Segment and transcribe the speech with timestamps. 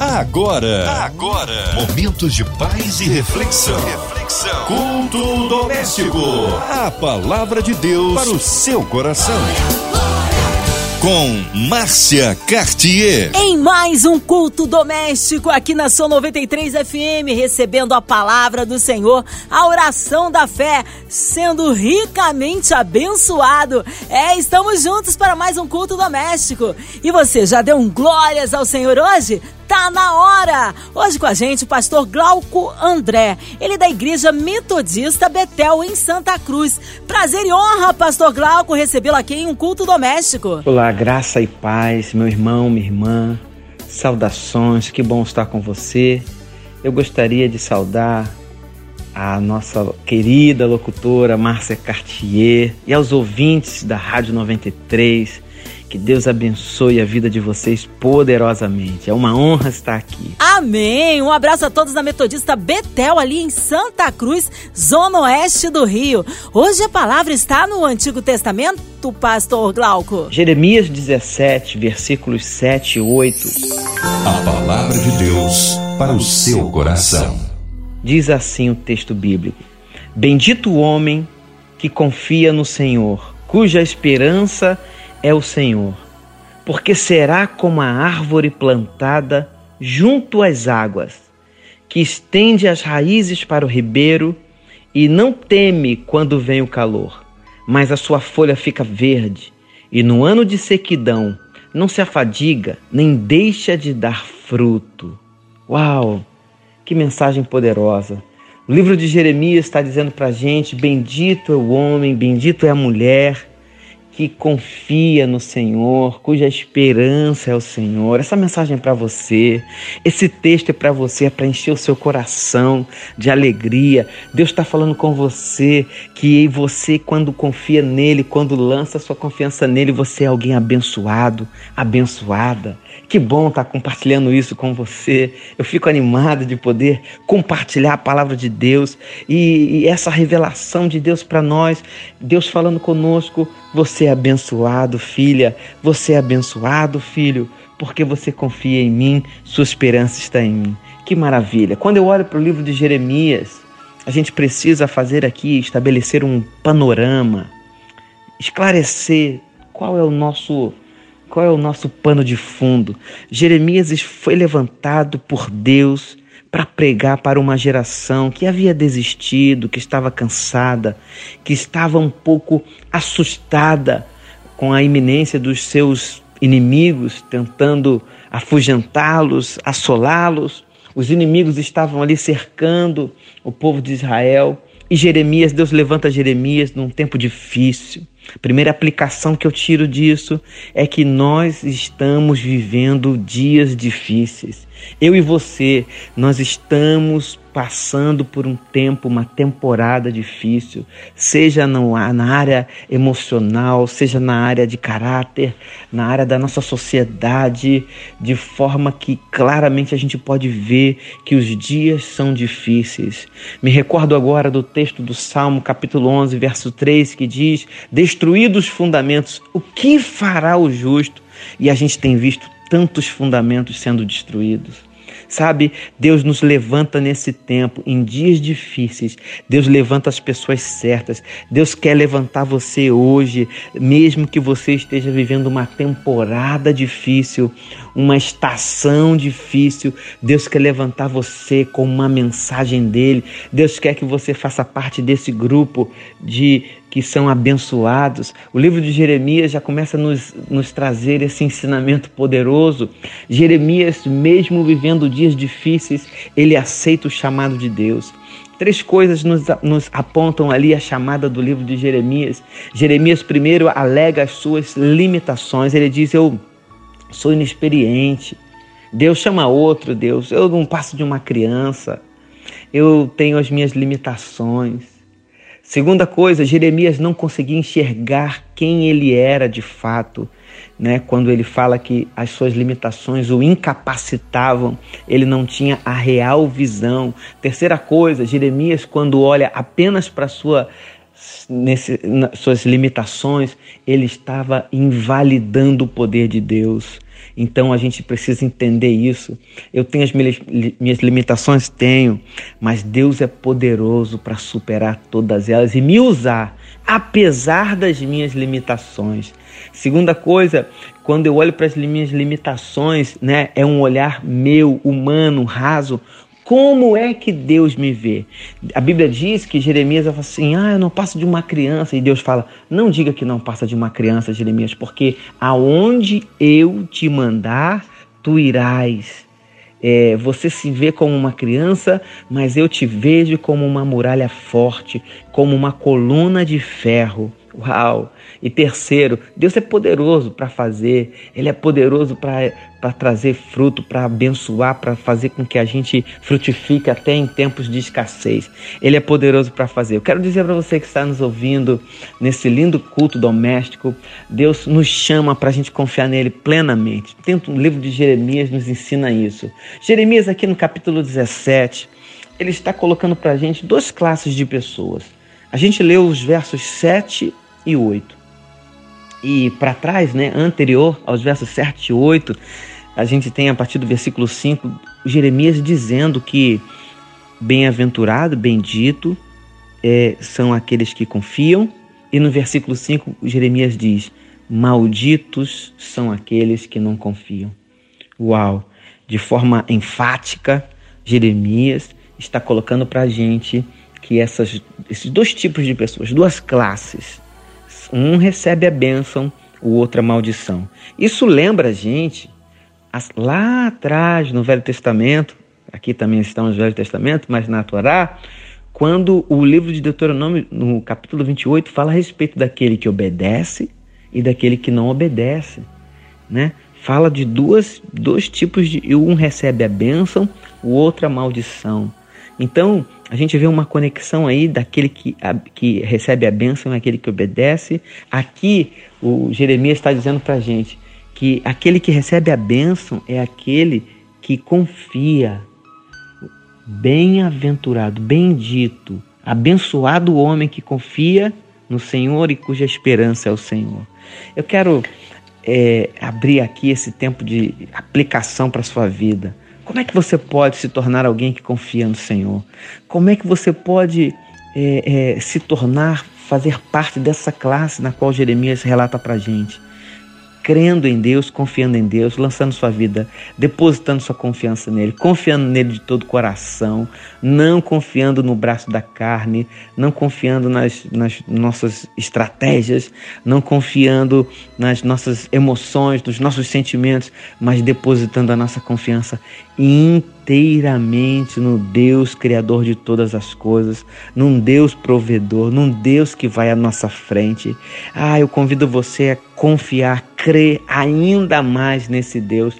[0.00, 3.80] Agora, agora, momentos de paz e reflexão.
[3.84, 4.64] Reflexão.
[4.66, 6.20] Culto doméstico.
[6.70, 9.34] A palavra de Deus para o seu coração.
[11.00, 13.32] Com Márcia Cartier.
[13.34, 19.24] Em mais um culto doméstico aqui na São 93 FM, recebendo a palavra do Senhor,
[19.50, 23.84] a oração da fé, sendo ricamente abençoado.
[24.08, 26.74] É, estamos juntos para mais um culto doméstico.
[27.02, 29.42] E você já deu um glórias ao Senhor hoje?
[29.68, 30.74] Tá na hora!
[30.94, 35.94] Hoje com a gente o pastor Glauco André, ele é da Igreja Metodista Betel em
[35.94, 36.80] Santa Cruz.
[37.06, 40.62] Prazer e honra, pastor Glauco, recebê-lo aqui em um culto doméstico.
[40.64, 43.38] Olá, graça e paz, meu irmão, minha irmã.
[43.86, 46.22] Saudações, que bom estar com você.
[46.82, 48.26] Eu gostaria de saudar
[49.14, 55.42] a nossa querida locutora Márcia Cartier e aos ouvintes da Rádio 93
[55.88, 59.08] que Deus abençoe a vida de vocês poderosamente.
[59.08, 60.34] É uma honra estar aqui.
[60.38, 61.22] Amém!
[61.22, 66.24] Um abraço a todos da Metodista Betel, ali em Santa Cruz, zona oeste do Rio.
[66.52, 70.28] Hoje a palavra está no Antigo Testamento, pastor Glauco.
[70.30, 73.48] Jeremias 17, versículos 7 e 8.
[74.26, 77.38] A palavra de Deus para o seu coração.
[78.04, 79.62] Diz assim o texto bíblico:
[80.14, 81.26] Bendito o homem
[81.78, 85.94] que confia no Senhor, cuja esperança é é o Senhor,
[86.64, 91.20] porque será como a árvore plantada junto às águas,
[91.88, 94.36] que estende as raízes para o ribeiro
[94.94, 97.24] e não teme quando vem o calor,
[97.66, 99.52] mas a sua folha fica verde,
[99.90, 101.38] e no ano de sequidão
[101.72, 105.18] não se afadiga, nem deixa de dar fruto.
[105.68, 106.24] Uau!
[106.84, 108.22] Que mensagem poderosa!
[108.66, 112.70] O livro de Jeremias está dizendo para a gente: bendito é o homem, bendito é
[112.70, 113.47] a mulher
[114.18, 118.18] que confia no Senhor, cuja esperança é o Senhor.
[118.18, 119.62] Essa mensagem é para você.
[120.04, 122.84] Esse texto é para você, é para encher o seu coração
[123.16, 124.08] de alegria.
[124.34, 129.92] Deus está falando com você que você, quando confia nele, quando lança sua confiança nele,
[129.92, 131.46] você é alguém abençoado,
[131.76, 132.76] abençoada.
[133.08, 135.32] Que bom estar tá compartilhando isso com você.
[135.56, 141.00] Eu fico animado de poder compartilhar a palavra de Deus e, e essa revelação de
[141.00, 141.82] Deus para nós.
[142.20, 143.48] Deus falando conosco.
[143.72, 145.56] Você é abençoado, filha.
[145.82, 147.48] Você é abençoado, filho,
[147.78, 149.22] porque você confia em mim.
[149.42, 150.76] Sua esperança está em mim.
[151.06, 151.76] Que maravilha.
[151.76, 153.58] Quando eu olho para o livro de Jeremias,
[154.04, 157.46] a gente precisa fazer aqui, estabelecer um panorama,
[158.38, 159.40] esclarecer
[159.72, 160.74] qual é o nosso
[161.28, 162.96] qual é o nosso pano de fundo?
[163.30, 166.16] Jeremias foi levantado por Deus
[166.50, 170.96] para pregar para uma geração que havia desistido, que estava cansada,
[171.44, 174.06] que estava um pouco assustada
[174.56, 180.64] com a iminência dos seus inimigos tentando afugentá-los, assolá-los.
[180.94, 183.12] Os inimigos estavam ali cercando
[183.44, 184.60] o povo de Israel.
[184.90, 188.06] E Jeremias, Deus levanta Jeremias num tempo difícil.
[188.42, 190.40] Primeira aplicação que eu tiro disso
[190.74, 194.66] é que nós estamos vivendo dias difíceis.
[195.00, 195.84] Eu e você,
[196.16, 200.86] nós estamos passando por um tempo, uma temporada difícil,
[201.16, 205.56] seja na área emocional, seja na área de caráter,
[205.92, 207.84] na área da nossa sociedade,
[208.20, 213.26] de forma que claramente a gente pode ver que os dias são difíceis.
[213.60, 218.70] Me recordo agora do texto do Salmo, capítulo 11, verso 3, que diz: Destruídos os
[218.70, 221.20] fundamentos, o que fará o justo?
[221.58, 224.87] E a gente tem visto tantos fundamentos sendo destruídos.
[225.28, 229.16] Sabe, Deus nos levanta nesse tempo, em dias difíceis.
[229.46, 231.22] Deus levanta as pessoas certas.
[231.50, 237.52] Deus quer levantar você hoje, mesmo que você esteja vivendo uma temporada difícil,
[237.94, 239.92] uma estação difícil.
[240.22, 243.22] Deus quer levantar você com uma mensagem dele.
[243.52, 245.90] Deus quer que você faça parte desse grupo
[246.20, 248.34] de que são abençoados.
[248.52, 252.88] O livro de Jeremias já começa a nos, nos trazer esse ensinamento poderoso.
[253.28, 256.06] Jeremias, mesmo vivendo dias difíceis,
[256.36, 258.12] ele aceita o chamado de Deus.
[258.58, 262.42] Três coisas nos, nos, apontam ali a chamada do livro de Jeremias.
[262.74, 265.74] Jeremias, primeiro, alega as suas limitações.
[265.74, 266.38] Ele diz: Eu
[267.10, 268.36] sou inexperiente.
[268.92, 270.32] Deus chama outro Deus.
[270.32, 272.02] Eu não passo de uma criança.
[272.72, 274.97] Eu tenho as minhas limitações.
[275.68, 280.26] Segunda coisa, Jeremias não conseguia enxergar quem ele era de fato,
[280.80, 280.98] né?
[280.98, 287.12] Quando ele fala que as suas limitações o incapacitavam, ele não tinha a real visão.
[287.42, 290.70] Terceira coisa, Jeremias quando olha apenas para sua
[291.50, 292.00] nesse,
[292.32, 293.54] suas limitações,
[293.86, 296.98] ele estava invalidando o poder de Deus.
[297.36, 299.38] Então a gente precisa entender isso.
[299.72, 301.68] Eu tenho as minhas limitações?
[301.68, 302.20] Tenho,
[302.60, 306.56] mas Deus é poderoso para superar todas elas e me usar,
[306.86, 309.32] apesar das minhas limitações.
[309.72, 310.68] Segunda coisa,
[311.02, 316.00] quando eu olho para as minhas limitações, né, é um olhar meu, humano, raso.
[316.48, 318.24] Como é que Deus me vê?
[318.74, 321.94] A Bíblia diz que Jeremias fala assim: Ah, eu não passo de uma criança.
[321.94, 326.88] E Deus fala: Não diga que não passa de uma criança, Jeremias, porque aonde eu
[326.90, 327.84] te mandar,
[328.22, 329.26] tu irás.
[329.82, 332.00] É, você se vê como uma criança,
[332.30, 337.30] mas eu te vejo como uma muralha forte, como uma coluna de ferro.
[337.58, 338.12] Uau!
[338.40, 344.76] E terceiro, Deus é poderoso para fazer, Ele é poderoso para trazer fruto, para abençoar,
[344.76, 348.48] para fazer com que a gente frutifique até em tempos de escassez.
[348.80, 349.96] Ele é poderoso para fazer.
[349.96, 351.82] Eu quero dizer para você que está nos ouvindo
[352.20, 353.92] nesse lindo culto doméstico,
[354.30, 357.16] Deus nos chama para a gente confiar nele plenamente.
[357.24, 359.50] Tento um livro de Jeremias nos ensina isso.
[359.82, 361.88] Jeremias, aqui no capítulo 17,
[362.38, 365.02] ele está colocando para a gente duas classes de pessoas.
[365.50, 367.34] A gente leu os versos 7
[367.64, 368.16] e 8.
[369.22, 372.36] E para trás, né, anterior aos versos 7 e 8,
[372.96, 376.60] a gente tem a partir do versículo 5 Jeremias dizendo que
[377.40, 379.16] bem-aventurado, bendito
[379.82, 381.72] é, são aqueles que confiam.
[382.12, 384.10] E no versículo 5, Jeremias diz:
[384.48, 387.52] Malditos são aqueles que não confiam.
[388.18, 388.68] Uau!
[389.06, 390.68] De forma enfática,
[391.04, 393.64] Jeremias está colocando para a gente
[394.02, 397.20] que essas, esses dois tipos de pessoas, duas classes,
[397.92, 400.68] um recebe a bênção, o outro a maldição.
[400.98, 402.30] Isso lembra a gente,
[403.16, 405.36] lá atrás no Velho Testamento,
[405.72, 408.18] aqui também estamos no Velho Testamento, mas na Torá,
[408.72, 413.70] quando o livro de Deuteronômio, no capítulo 28, fala a respeito daquele que obedece
[414.12, 415.62] e daquele que não obedece,
[416.30, 416.52] né?
[416.80, 418.94] Fala de duas, dois tipos de.
[418.94, 420.28] Um recebe a bênção,
[420.62, 421.92] o outro a maldição.
[422.38, 426.76] Então, a gente vê uma conexão aí daquele que, a, que recebe a bênção e
[426.76, 427.80] aquele que obedece.
[428.10, 430.78] Aqui, o Jeremias está dizendo para a gente
[431.14, 433.82] que aquele que recebe a bênção é aquele
[434.20, 435.40] que confia.
[436.64, 441.32] Bem-aventurado, bendito, abençoado o homem que confia
[441.68, 443.86] no Senhor e cuja esperança é o Senhor.
[444.36, 444.82] Eu quero
[445.42, 449.34] é, abrir aqui esse tempo de aplicação para a sua vida.
[449.68, 452.42] Como é que você pode se tornar alguém que confia no Senhor?
[452.88, 454.14] Como é que você pode
[454.56, 459.60] é, é, se tornar, fazer parte dessa classe na qual Jeremias relata para gente?
[460.48, 463.06] Crendo em Deus, confiando em Deus, lançando sua vida,
[463.36, 466.88] depositando sua confiança nele, confiando nele de todo o coração,
[467.20, 469.46] não confiando no braço da carne,
[469.76, 472.90] não confiando nas, nas nossas estratégias,
[473.22, 474.26] não confiando
[474.58, 479.20] nas nossas emoções, nos nossos sentimentos, mas depositando a nossa confiança
[480.28, 483.84] inteiramente no Deus Criador de todas as coisas,
[484.14, 487.56] num Deus provedor, num Deus que vai à nossa frente.
[487.94, 492.54] Ah, eu convido você a confiar, crer ainda mais nesse Deus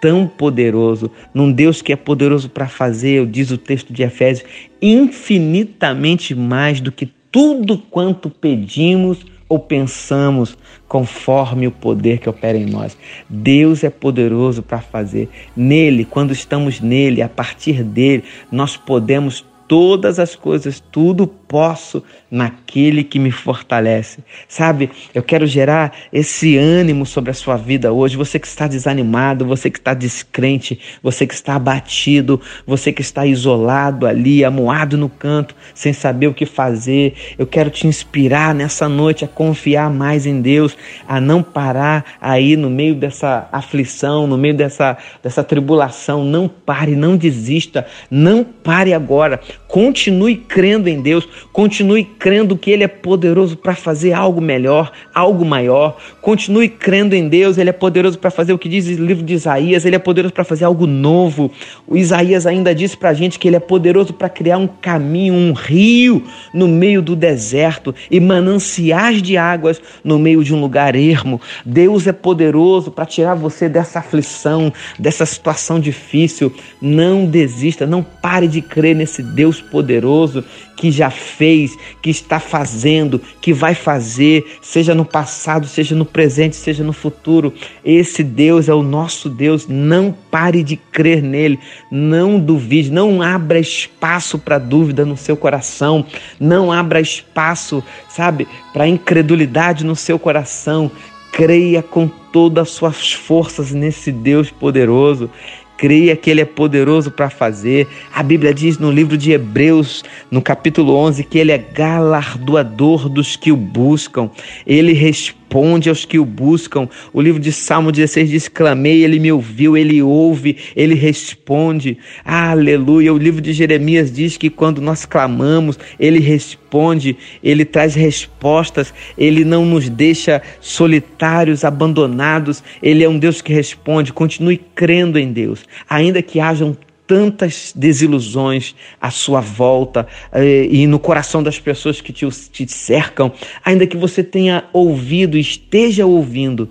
[0.00, 4.46] tão poderoso, num Deus que é poderoso para fazer, diz o texto de Efésios,
[4.82, 10.58] infinitamente mais do que tudo quanto pedimos ou pensamos
[10.88, 12.96] conforme o poder que opera em nós.
[13.28, 15.28] Deus é poderoso para fazer.
[15.56, 23.04] Nele, quando estamos nele, a partir dele, nós podemos todas as coisas, tudo posso naquele
[23.04, 24.18] que me fortalece.
[24.48, 28.16] Sabe, eu quero gerar esse ânimo sobre a sua vida hoje.
[28.16, 33.24] Você que está desanimado, você que está descrente, você que está abatido, você que está
[33.24, 37.14] isolado ali, amuado no canto, sem saber o que fazer.
[37.38, 42.56] Eu quero te inspirar nessa noite a confiar mais em Deus, a não parar aí
[42.56, 46.24] no meio dessa aflição, no meio dessa, dessa tribulação.
[46.24, 49.40] Não pare, não desista, não pare agora.
[49.68, 55.44] Continue crendo em Deus, continue crendo que Ele é poderoso para fazer algo melhor, algo
[55.44, 55.96] maior.
[56.20, 59.34] Continue crendo em Deus, Ele é poderoso para fazer o que diz o livro de
[59.34, 61.50] Isaías, Ele é poderoso para fazer algo novo.
[61.86, 65.34] O Isaías ainda disse para a gente que Ele é poderoso para criar um caminho,
[65.34, 66.22] um rio
[66.52, 71.40] no meio do deserto e mananciais de águas no meio de um lugar ermo.
[71.64, 76.52] Deus é poderoso para tirar você dessa aflição, dessa situação difícil.
[76.80, 80.44] Não desista, não pare de crer nesse Deus poderoso
[80.76, 86.56] que já fez, que está fazendo, que vai fazer, seja no passado, seja no presente,
[86.56, 87.52] seja no futuro.
[87.84, 89.66] Esse Deus é o nosso Deus.
[89.66, 91.58] Não pare de crer nele,
[91.90, 96.04] não duvide, não abra espaço para dúvida no seu coração,
[96.38, 100.90] não abra espaço, sabe, para incredulidade no seu coração.
[101.32, 105.28] Creia com todas as suas forças nesse Deus poderoso.
[105.76, 107.86] Creia que Ele é poderoso para fazer.
[108.12, 113.36] A Bíblia diz no livro de Hebreus, no capítulo 11, que Ele é galardoador dos
[113.36, 114.30] que o buscam.
[114.66, 116.88] Ele responde responde aos que o buscam.
[117.12, 121.96] O livro de Salmo 16 diz: Clamei, ele me ouviu, ele ouve, ele responde.
[122.24, 123.14] Aleluia.
[123.14, 129.44] O livro de Jeremias diz que quando nós clamamos, ele responde, ele traz respostas, ele
[129.44, 132.62] não nos deixa solitários, abandonados.
[132.82, 134.12] Ele é um Deus que responde.
[134.12, 140.98] Continue crendo em Deus, ainda que hajam tantas desilusões à sua volta eh, e no
[140.98, 143.32] coração das pessoas que te, te cercam,
[143.64, 146.68] ainda que você tenha ouvido, esteja ouvindo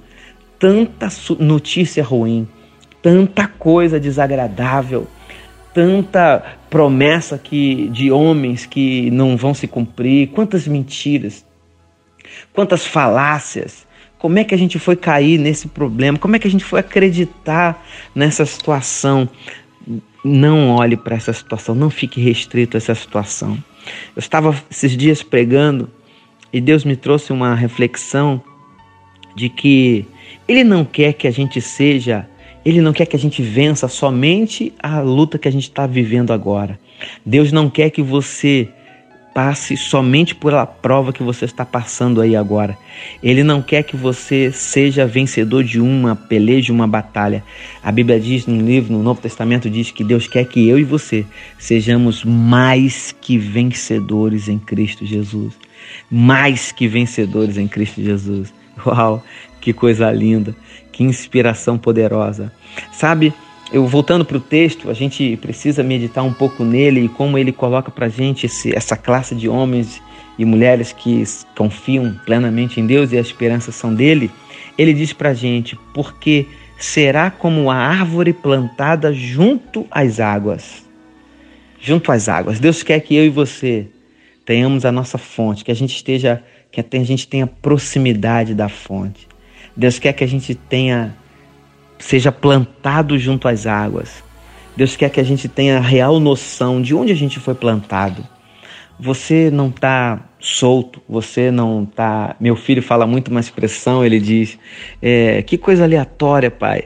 [0.57, 1.07] tanta
[1.39, 2.47] notícia ruim,
[3.01, 5.07] tanta coisa desagradável,
[5.73, 11.45] tanta promessa que de homens que não vão se cumprir, quantas mentiras,
[12.53, 13.85] quantas falácias.
[14.17, 16.17] Como é que a gente foi cair nesse problema?
[16.17, 17.85] Como é que a gente foi acreditar
[18.15, 19.27] nessa situação?
[20.23, 23.57] Não olhe para essa situação, não fique restrito a essa situação.
[24.15, 25.89] Eu estava esses dias pregando
[26.51, 28.41] e Deus me trouxe uma reflexão
[29.35, 30.05] de que
[30.47, 32.27] Ele não quer que a gente seja,
[32.63, 36.31] Ele não quer que a gente vença somente a luta que a gente está vivendo
[36.31, 36.79] agora.
[37.25, 38.69] Deus não quer que você
[39.33, 42.77] passe somente pela prova que você está passando aí agora.
[43.21, 47.43] Ele não quer que você seja vencedor de uma peleja, de uma batalha.
[47.83, 50.83] A Bíblia diz no livro, no Novo Testamento, diz que Deus quer que eu e
[50.83, 51.25] você
[51.57, 55.53] sejamos mais que vencedores em Cristo Jesus.
[56.09, 58.53] Mais que vencedores em Cristo Jesus.
[58.85, 59.23] Uau,
[59.59, 60.55] que coisa linda,
[60.91, 62.51] que inspiração poderosa.
[62.91, 63.33] Sabe,
[63.73, 67.51] eu voltando para o texto, a gente precisa meditar um pouco nele e como ele
[67.51, 69.99] coloca para gente esse, essa classe de homens
[70.37, 71.23] e mulheres que
[71.57, 74.29] confiam plenamente em Deus e a esperança são dele.
[74.77, 76.45] Ele diz para gente: porque
[76.77, 80.85] será como a árvore plantada junto às águas.
[81.81, 82.59] Junto às águas.
[82.59, 83.87] Deus quer que eu e você
[84.45, 89.27] tenhamos a nossa fonte, que a gente esteja, que a gente tenha proximidade da fonte.
[89.75, 91.15] Deus quer que a gente tenha
[91.97, 94.23] seja plantado junto às águas.
[94.75, 98.25] Deus quer que a gente tenha real noção de onde a gente foi plantado.
[98.99, 102.35] Você não está solto, você não está.
[102.39, 104.57] Meu filho fala muito uma expressão, ele diz:
[105.01, 106.83] é, Que coisa aleatória, pai.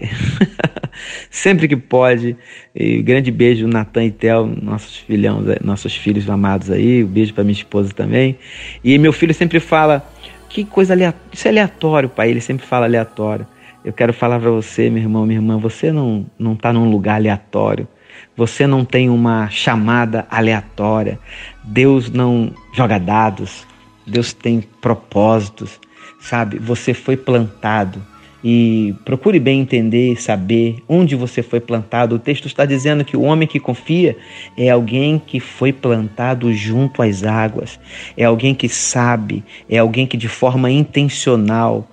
[1.29, 2.35] Sempre que pode.
[2.73, 7.03] E grande beijo, Natan e Tel, nossos filhão, nossos filhos amados aí.
[7.03, 8.37] Um beijo para minha esposa também.
[8.83, 10.07] E meu filho sempre fala:
[10.49, 11.29] Que coisa aleatória.
[11.33, 12.29] Isso é aleatório, pai.
[12.29, 13.45] Ele sempre fala aleatório.
[13.83, 17.15] Eu quero falar para você, meu irmão, minha irmã, você não não está num lugar
[17.15, 17.87] aleatório.
[18.35, 21.19] Você não tem uma chamada aleatória.
[21.63, 23.65] Deus não joga dados.
[24.05, 25.79] Deus tem propósitos,
[26.19, 26.57] sabe?
[26.59, 28.01] Você foi plantado
[28.43, 32.15] e procure bem entender saber onde você foi plantado.
[32.15, 34.15] O texto está dizendo que o homem que confia
[34.57, 37.79] é alguém que foi plantado junto às águas,
[38.15, 41.89] é alguém que sabe, é alguém que de forma intencional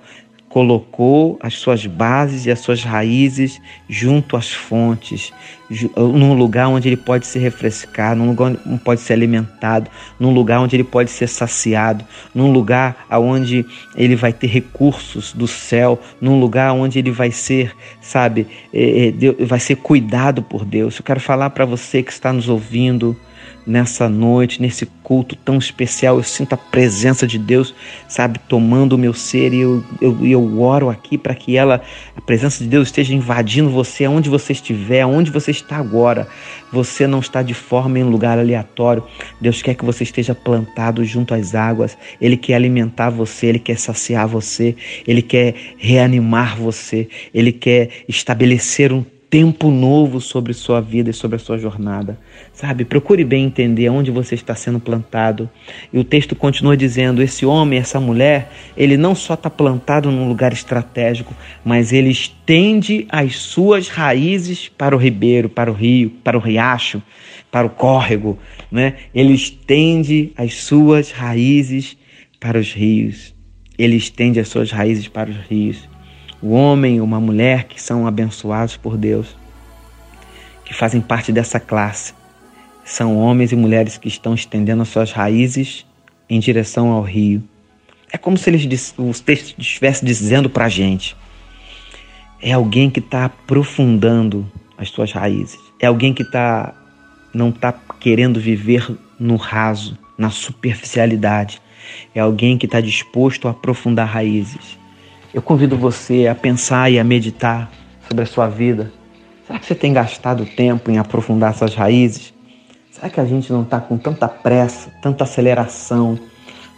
[0.55, 5.33] colocou as suas bases e as suas raízes junto às fontes,
[5.97, 10.61] num lugar onde ele pode se refrescar, num lugar onde pode ser alimentado, num lugar
[10.61, 16.39] onde ele pode ser saciado, num lugar onde ele vai ter recursos do céu, num
[16.39, 20.97] lugar onde ele vai ser, sabe, é, é, vai ser cuidado por Deus.
[20.97, 23.17] Eu quero falar para você que está nos ouvindo
[23.67, 26.17] nessa noite, nesse culto tão especial.
[26.17, 27.75] Eu sinto a presença de Deus,
[28.09, 31.83] sabe, tomando o meu ser e eu, eu, eu oro aqui para que ela,
[32.17, 36.27] a presença de Deus esteja invadindo você, aonde você estiver, aonde você está agora.
[36.73, 39.05] Você não está de forma em lugar aleatório.
[39.41, 41.97] Deus quer que você esteja plantado junto às águas.
[42.21, 44.75] Ele quer alimentar você, ele quer saciar você,
[45.07, 51.35] ele quer reanimar você, ele quer estabelecer um tempo novo sobre sua vida e sobre
[51.35, 52.17] a sua jornada.
[52.53, 52.85] Sabe?
[52.85, 55.51] Procure bem entender onde você está sendo plantado.
[55.93, 60.29] E o texto continua dizendo: esse homem, essa mulher, ele não só está plantado num
[60.29, 66.39] lugar estratégico, mas ele estende as suas raízes para o ribeiro, para o rio, para
[66.39, 67.03] o riacho,
[67.51, 68.39] para o córrego.
[68.71, 68.95] Né?
[69.13, 71.97] Ele estende as suas raízes
[72.39, 73.35] para os rios.
[73.77, 75.93] Ele estende as suas raízes para os rios
[76.45, 79.35] o homem uma mulher que são abençoados por Deus,
[80.63, 82.13] que fazem parte dessa classe.
[82.85, 85.87] São homens e mulheres que estão estendendo as suas raízes
[86.29, 87.43] em direção ao rio.
[88.13, 91.17] É como se eles, os textos estivessem dizendo para a gente:
[92.43, 94.47] é alguém que está aprofundando
[94.77, 96.75] as suas raízes, é alguém que tá,
[97.33, 98.87] não está querendo viver
[99.19, 101.59] no raso, na superficialidade,
[102.15, 104.84] é alguém que está disposto a aprofundar raízes
[105.35, 107.69] Eu convido você a pensar e a meditar
[108.07, 108.93] sobre a sua vida.
[109.45, 112.33] Será que você tem gastado tempo em aprofundar suas raízes?
[112.93, 116.17] Será que a gente não está com tanta pressa, tanta aceleração,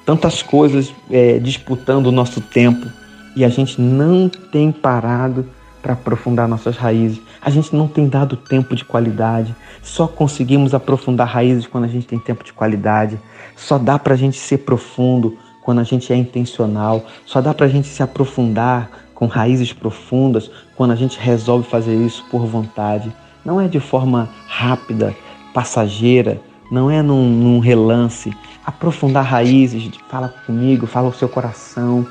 [0.07, 2.91] tantas coisas é, disputando o nosso tempo
[3.37, 5.47] e a gente não tem parado
[5.83, 7.21] para aprofundar nossas raízes?
[7.43, 9.55] A gente não tem dado tempo de qualidade.
[9.83, 13.21] Só conseguimos aprofundar raízes quando a gente tem tempo de qualidade.
[13.55, 15.37] Só dá para a gente ser profundo
[15.67, 17.05] quando a gente é intencional.
[17.27, 21.97] Só dá para a gente se aprofundar com raízes profundas quando a gente resolve fazer
[21.97, 23.13] isso por vontade.
[23.45, 25.13] Não é de forma rápida,
[25.53, 28.33] passageira, não é num, num relance.
[28.65, 32.07] Aprofundar raízes, fala comigo, fala o seu coração,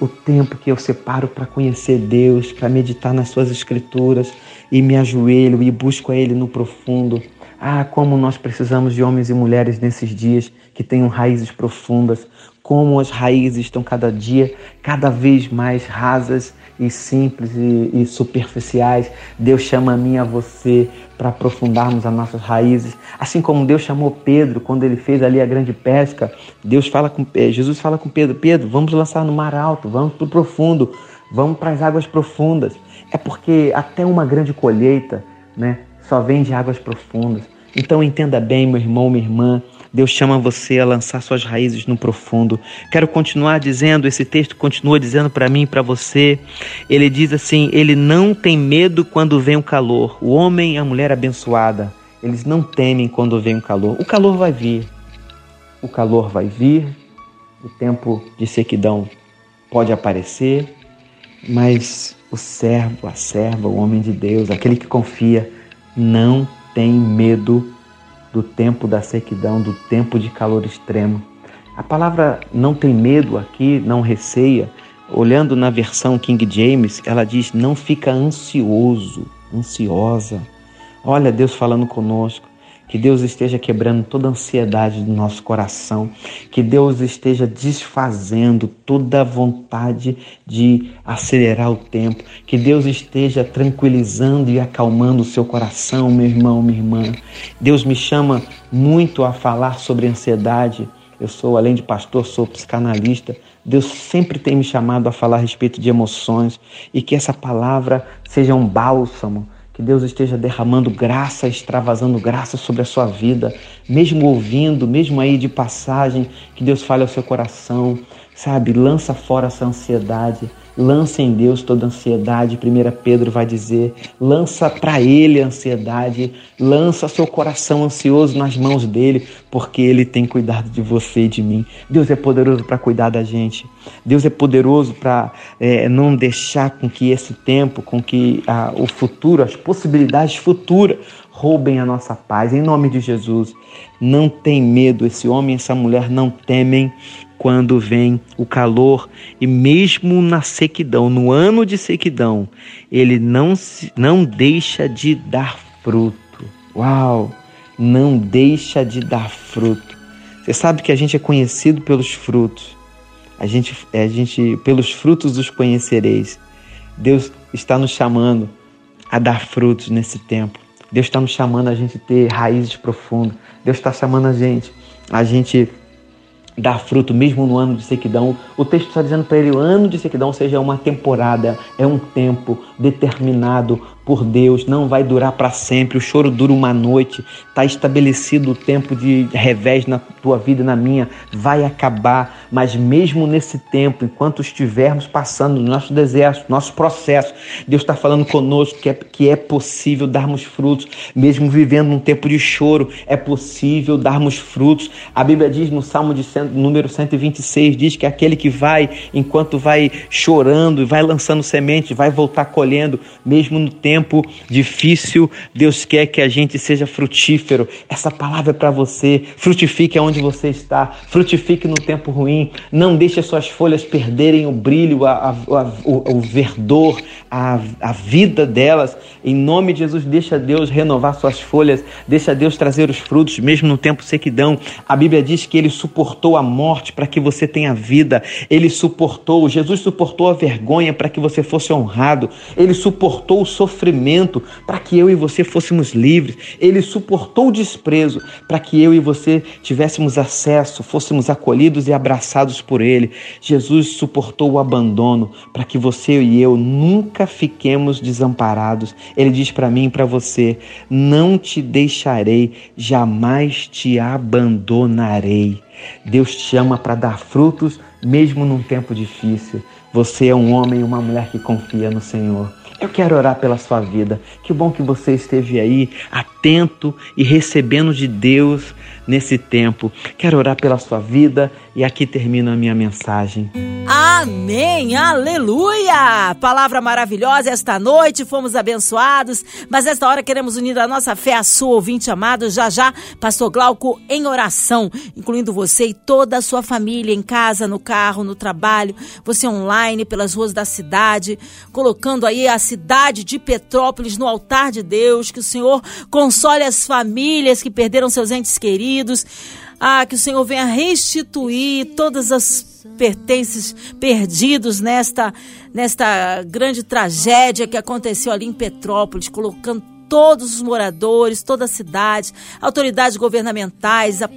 [0.00, 4.32] o tempo que eu separo para conhecer Deus, para meditar nas suas escrituras
[4.70, 7.20] e me ajoelho e busco a Ele no profundo.
[7.62, 12.26] Ah, como nós precisamos de homens e mulheres nesses dias que tenham raízes profundas,
[12.62, 19.10] como as raízes estão cada dia cada vez mais rasas e simples e, e superficiais.
[19.38, 20.88] Deus chama a mim a você
[21.18, 25.44] para aprofundarmos as nossas raízes, assim como Deus chamou Pedro quando ele fez ali a
[25.44, 26.32] grande pesca.
[26.64, 30.14] Deus fala com eh, Jesus fala com Pedro: Pedro, vamos lançar no mar alto, vamos
[30.14, 30.92] para o profundo,
[31.30, 32.72] vamos para as águas profundas.
[33.12, 35.22] É porque até uma grande colheita,
[35.54, 37.44] né, só vem de águas profundas.
[37.74, 39.62] Então entenda bem, meu irmão, minha irmã,
[39.94, 42.58] Deus chama você a lançar suas raízes no profundo.
[42.90, 46.36] Quero continuar dizendo, esse texto continua dizendo para mim e para você.
[46.88, 50.18] Ele diz assim: Ele não tem medo quando vem o calor.
[50.20, 53.96] O homem e a mulher abençoada, eles não temem quando vem o calor.
[54.00, 54.88] O calor vai vir.
[55.80, 56.88] O calor vai vir.
[57.62, 59.08] O tempo de sequidão
[59.70, 60.74] pode aparecer,
[61.48, 65.59] mas o servo, a serva, o homem de Deus, aquele que confia,
[65.96, 67.72] não tem medo
[68.32, 71.22] do tempo da sequidão, do tempo de calor extremo.
[71.76, 74.70] A palavra não tem medo aqui, não receia.
[75.12, 80.40] Olhando na versão King James, ela diz: não fica ansioso, ansiosa.
[81.04, 82.49] Olha Deus falando conosco.
[82.90, 86.10] Que Deus esteja quebrando toda a ansiedade do nosso coração.
[86.50, 92.24] Que Deus esteja desfazendo toda a vontade de acelerar o tempo.
[92.44, 97.12] Que Deus esteja tranquilizando e acalmando o seu coração, meu irmão, minha irmã.
[97.60, 100.88] Deus me chama muito a falar sobre ansiedade.
[101.20, 103.36] Eu sou, além de pastor, sou psicanalista.
[103.64, 106.58] Deus sempre tem me chamado a falar a respeito de emoções
[106.92, 109.46] e que essa palavra seja um bálsamo
[109.80, 113.54] que Deus esteja derramando graça, extravasando graça sobre a sua vida,
[113.88, 117.98] mesmo ouvindo, mesmo aí de passagem, que Deus fale ao seu coração,
[118.34, 118.74] sabe?
[118.74, 122.58] Lança fora essa ansiedade, lança em Deus toda ansiedade.
[122.62, 128.86] 1 Pedro vai dizer: lança para Ele a ansiedade, lança seu coração ansioso nas mãos
[128.86, 131.64] dele, porque Ele tem cuidado de você e de mim.
[131.88, 133.66] Deus é poderoso para cuidar da gente.
[134.04, 138.86] Deus é poderoso para é, não deixar com que esse tempo, com que a, o
[138.86, 140.96] futuro, as possibilidades futuras
[141.30, 142.52] roubem a nossa paz.
[142.52, 143.52] Em nome de Jesus,
[144.00, 145.06] não tem medo.
[145.06, 146.92] Esse homem essa mulher não temem
[147.40, 149.08] quando vem o calor
[149.40, 152.46] e mesmo na sequidão, no ano de sequidão,
[152.92, 156.44] ele não se, não deixa de dar fruto.
[156.76, 157.34] Uau!
[157.78, 159.96] Não deixa de dar fruto.
[160.44, 162.76] Você sabe que a gente é conhecido pelos frutos.
[163.38, 166.38] A gente, a gente pelos frutos os conhecereis.
[166.94, 168.50] Deus está nos chamando
[169.10, 170.58] a dar frutos nesse tempo.
[170.92, 173.34] Deus está nos chamando a gente ter raízes profundas.
[173.64, 174.70] Deus está chamando a gente
[175.10, 175.68] a gente
[176.60, 178.36] dar fruto mesmo no ano de sequidão.
[178.56, 181.98] O texto está dizendo para ele: o ano de sequidão seja uma temporada, é um
[181.98, 185.98] tempo determinado por Deus, não vai durar para sempre.
[185.98, 190.64] O choro dura uma noite, está estabelecido o tempo de revés na tua vida e
[190.64, 192.48] na minha, vai acabar.
[192.50, 197.32] Mas mesmo nesse tempo, enquanto estivermos passando no nosso deserto, nosso processo,
[197.68, 202.28] Deus está falando conosco que é, que é possível darmos frutos, mesmo vivendo um tempo
[202.28, 204.90] de choro, é possível darmos frutos.
[205.14, 209.58] A Bíblia diz no Salmo de cento, número 126, diz que aquele que vai, enquanto
[209.58, 215.84] vai chorando e vai lançando semente, vai voltar colhendo, mesmo no tempo tempo difícil, Deus
[215.84, 217.68] quer que a gente seja frutífero.
[217.88, 219.22] Essa palavra é para você.
[219.36, 220.86] Frutifique onde você está.
[220.86, 222.50] Frutifique no tempo ruim.
[222.72, 227.60] Não deixe as suas folhas perderem o brilho, a, a, a, o, o, verdor, a,
[227.80, 228.96] a vida delas.
[229.22, 231.84] Em nome de Jesus, deixa Deus renovar suas folhas.
[232.08, 234.58] Deixa Deus trazer os frutos, mesmo no tempo sequidão.
[234.88, 238.22] A Bíblia diz que ele suportou a morte para que você tenha vida.
[238.48, 242.30] Ele suportou, Jesus suportou a vergonha para que você fosse honrado.
[242.56, 246.36] Ele suportou o sofrimento para que eu e você fôssemos livres.
[246.58, 252.60] Ele suportou o desprezo para que eu e você tivéssemos acesso, fôssemos acolhidos e abraçados
[252.60, 253.10] por Ele.
[253.40, 258.94] Jesus suportou o abandono para que você e eu nunca fiquemos desamparados.
[259.16, 265.62] Ele diz para mim e para você: Não te deixarei, jamais te abandonarei.
[266.04, 269.62] Deus te chama para dar frutos mesmo num tempo difícil.
[269.92, 272.52] Você é um homem e uma mulher que confia no Senhor.
[272.80, 274.20] Eu quero orar pela sua vida.
[274.42, 278.74] Que bom que você esteve aí atento e recebendo de Deus
[279.06, 279.92] nesse tempo.
[280.16, 283.50] Quero orar pela sua vida e aqui termina a minha mensagem.
[284.20, 286.36] Amém, aleluia!
[286.38, 291.42] Palavra maravilhosa esta noite, fomos abençoados, mas esta hora queremos unir a nossa fé à
[291.42, 296.62] sua ouvinte amado, já já, Pastor Glauco em oração, incluindo você e toda a sua
[296.62, 301.38] família, em casa, no carro, no trabalho, você online, pelas ruas da cidade,
[301.72, 305.80] colocando aí a cidade de Petrópolis no altar de Deus, que o Senhor
[306.10, 309.24] console as famílias que perderam seus entes queridos,
[309.80, 315.32] ah, que o Senhor venha restituir todas as pertences perdidos nesta,
[315.72, 322.32] nesta grande tragédia que aconteceu ali em Petrópolis, colocando todos os moradores, toda a cidade,
[322.60, 324.28] autoridades governamentais, a,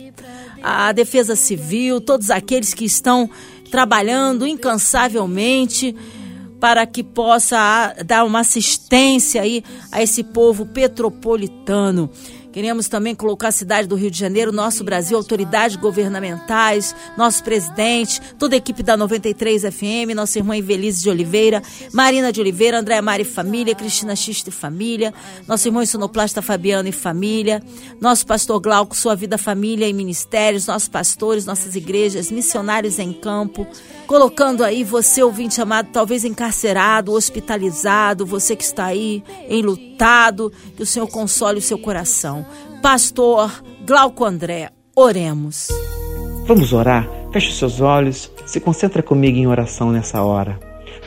[0.61, 3.29] a defesa civil, todos aqueles que estão
[3.69, 5.95] trabalhando incansavelmente
[6.59, 12.09] para que possa dar uma assistência aí a esse povo petropolitano.
[12.53, 18.21] Queremos também colocar a cidade do Rio de Janeiro, nosso Brasil, autoridades governamentais, nosso presidente,
[18.37, 23.01] toda a equipe da 93 FM, nossa irmã Ivelise de Oliveira, Marina de Oliveira, Andréa
[23.01, 25.11] Mari Família, Cristina Xista e Família,
[25.47, 27.59] nosso irmão Sonoplasta Fabiano e Família,
[27.99, 33.65] nosso pastor Glauco, Sua Vida Família e Ministérios, nossos pastores, nossas igrejas, missionários em campo,
[34.05, 40.85] colocando aí você, ouvinte amado, talvez encarcerado, hospitalizado, você que está aí enlutado, que o
[40.85, 42.42] Senhor console o seu coração.
[42.81, 45.67] Pastor Glauco André, oremos.
[46.45, 47.09] Vamos orar?
[47.31, 50.59] Feche seus olhos, se concentra comigo em oração nessa hora.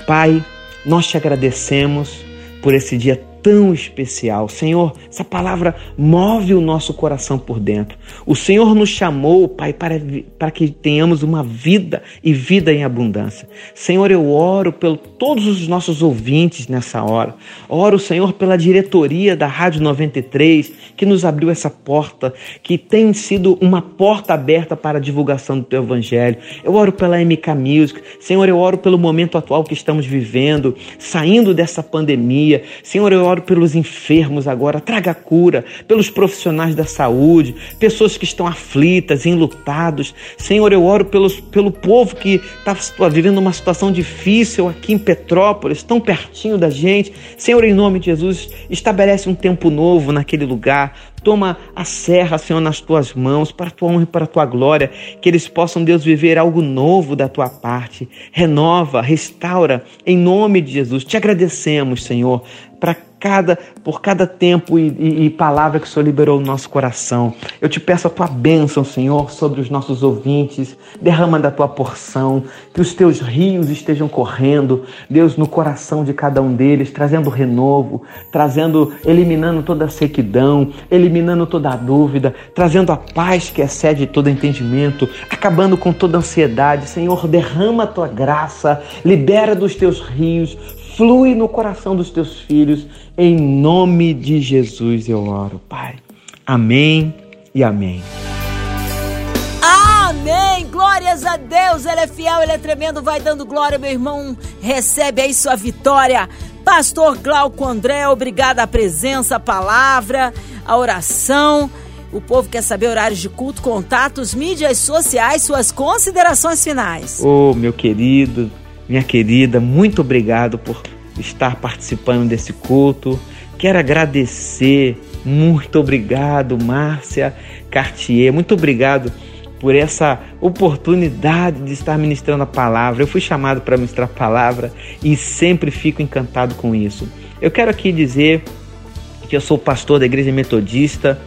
[0.07, 0.45] Pai,
[0.85, 2.25] nós te agradecemos
[2.63, 4.49] por esse dia tão especial.
[4.49, 7.97] Senhor, essa palavra move o nosso coração por dentro.
[8.27, 10.03] O Senhor nos chamou, Pai, para,
[10.37, 13.49] para que tenhamos uma vida e vida em abundância.
[13.73, 17.37] Senhor, eu oro por todos os nossos ouvintes nessa hora.
[17.69, 23.57] Oro, Senhor, pela diretoria da Rádio 93, que nos abriu essa porta, que tem sido
[23.61, 26.39] uma porta aberta para a divulgação do teu evangelho.
[26.65, 28.01] Eu oro pela MK Music.
[28.19, 32.65] Senhor, eu oro pelo momento atual que estamos vivendo, saindo dessa pandemia.
[32.83, 38.25] Senhor, eu oro oro pelos enfermos agora, traga cura, pelos profissionais da saúde, pessoas que
[38.25, 40.15] estão aflitas, enlutados.
[40.39, 42.75] Senhor, eu oro pelos, pelo povo que está
[43.09, 47.13] vivendo uma situação difícil aqui em Petrópolis, tão pertinho da gente.
[47.37, 50.97] Senhor, em nome de Jesus, estabelece um tempo novo naquele lugar.
[51.27, 54.47] Toma a serra, Senhor, nas tuas mãos, para a tua honra e para a tua
[54.47, 58.09] glória, que eles possam, Deus, viver algo novo da tua parte.
[58.31, 61.03] Renova, restaura, em nome de Jesus.
[61.03, 62.45] Te agradecemos, Senhor,
[62.79, 66.69] para cada, por cada tempo e, e, e, palavra que o Senhor liberou no nosso
[66.69, 67.35] coração.
[67.61, 70.77] Eu te peço a tua bênção, Senhor, sobre os nossos ouvintes.
[71.01, 76.41] Derrama da tua porção, que os teus rios estejam correndo, Deus, no coração de cada
[76.43, 81.16] um deles, trazendo renovo, trazendo, eliminando toda a sequidão, eliminando
[81.47, 86.89] toda a dúvida, trazendo a paz que excede todo entendimento, acabando com toda ansiedade.
[86.89, 90.57] Senhor, derrama a tua graça, libera dos teus rios,
[90.97, 92.87] flui no coração dos teus filhos.
[93.17, 95.97] Em nome de Jesus eu oro, Pai.
[96.47, 97.15] Amém
[97.55, 98.03] e amém.
[99.63, 100.67] Amém!
[100.71, 101.85] Glórias a Deus!
[101.87, 103.03] Ele é fiel, ele é tremendo.
[103.03, 104.37] Vai dando glória, meu irmão.
[104.61, 106.29] Recebe aí sua vitória.
[106.67, 110.35] Pastor Glauco André, obrigada a presença, a palavra,
[110.67, 111.71] a oração.
[112.13, 117.21] O povo quer saber horários de culto, contatos, mídias sociais, suas considerações finais.
[117.23, 118.51] Ô, oh, meu querido,
[118.89, 120.81] minha querida, muito obrigado por
[121.19, 123.19] estar participando desse culto.
[123.59, 127.35] Quero agradecer, muito obrigado, Márcia
[127.71, 129.13] Cartier, muito obrigado
[129.59, 133.03] por essa oportunidade de estar ministrando a palavra.
[133.03, 137.09] Eu fui chamado para ministrar a palavra e sempre fico encantado com isso.
[137.41, 138.45] Eu quero aqui dizer
[139.27, 141.21] que eu sou pastor da Igreja Metodista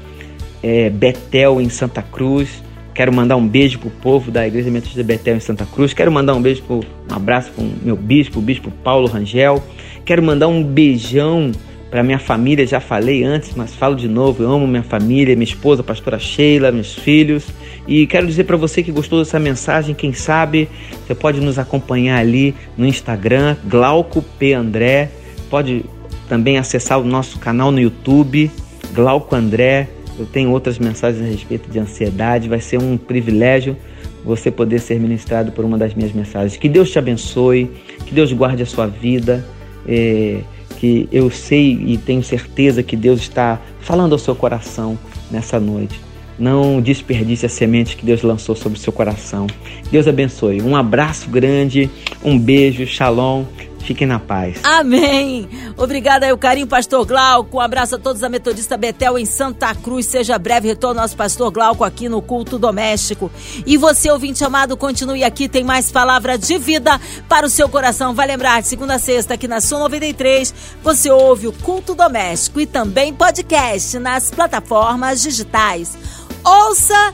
[0.64, 2.64] é, Betel, em Santa Cruz.
[2.94, 5.94] Quero mandar um beijo pro povo da Igreja Metodista Betel em Santa Cruz.
[5.94, 9.64] Quero mandar um beijo, pro, um abraço para o meu bispo, o bispo Paulo Rangel.
[10.04, 11.52] Quero mandar um beijão
[11.90, 14.44] para minha família, já falei antes, mas falo de novo.
[14.44, 17.48] Eu amo minha família, minha esposa, a pastora Sheila, meus filhos.
[17.88, 20.68] E quero dizer para você que gostou dessa mensagem, quem sabe
[21.06, 25.10] você pode nos acompanhar ali no Instagram, Glauco P André.
[25.50, 25.84] Pode
[26.30, 28.50] também acessar o nosso canal no YouTube,
[28.94, 29.90] Glauco André.
[30.18, 32.48] Eu tenho outras mensagens a respeito de ansiedade.
[32.48, 33.76] Vai ser um privilégio
[34.24, 36.56] você poder ser ministrado por uma das minhas mensagens.
[36.56, 37.72] Que Deus te abençoe,
[38.06, 39.44] que Deus guarde a sua vida.
[39.88, 40.42] É,
[40.80, 44.98] que eu sei e tenho certeza que Deus está falando ao seu coração
[45.30, 46.00] nessa noite.
[46.38, 49.46] Não desperdice a semente que Deus lançou sobre o seu coração.
[49.92, 50.62] Deus abençoe.
[50.62, 51.90] Um abraço grande,
[52.24, 53.44] um beijo, shalom.
[53.80, 54.60] Fiquem na paz.
[54.64, 55.50] Amém.
[55.76, 57.58] Obrigada aí o carinho, pastor Glauco.
[57.58, 60.06] Um abraço a todos da Metodista Betel em Santa Cruz.
[60.06, 63.32] Seja breve retorno nosso pastor Glauco aqui no culto doméstico.
[63.66, 65.48] E você, ouvinte amado, continue aqui.
[65.50, 68.14] Tem mais palavra de vida para o seu coração.
[68.14, 72.60] Vai lembrar, de segunda a sexta, aqui na Sul 93, você ouve o culto doméstico
[72.60, 75.98] e também podcast nas plataformas digitais.
[76.44, 77.14] Ouça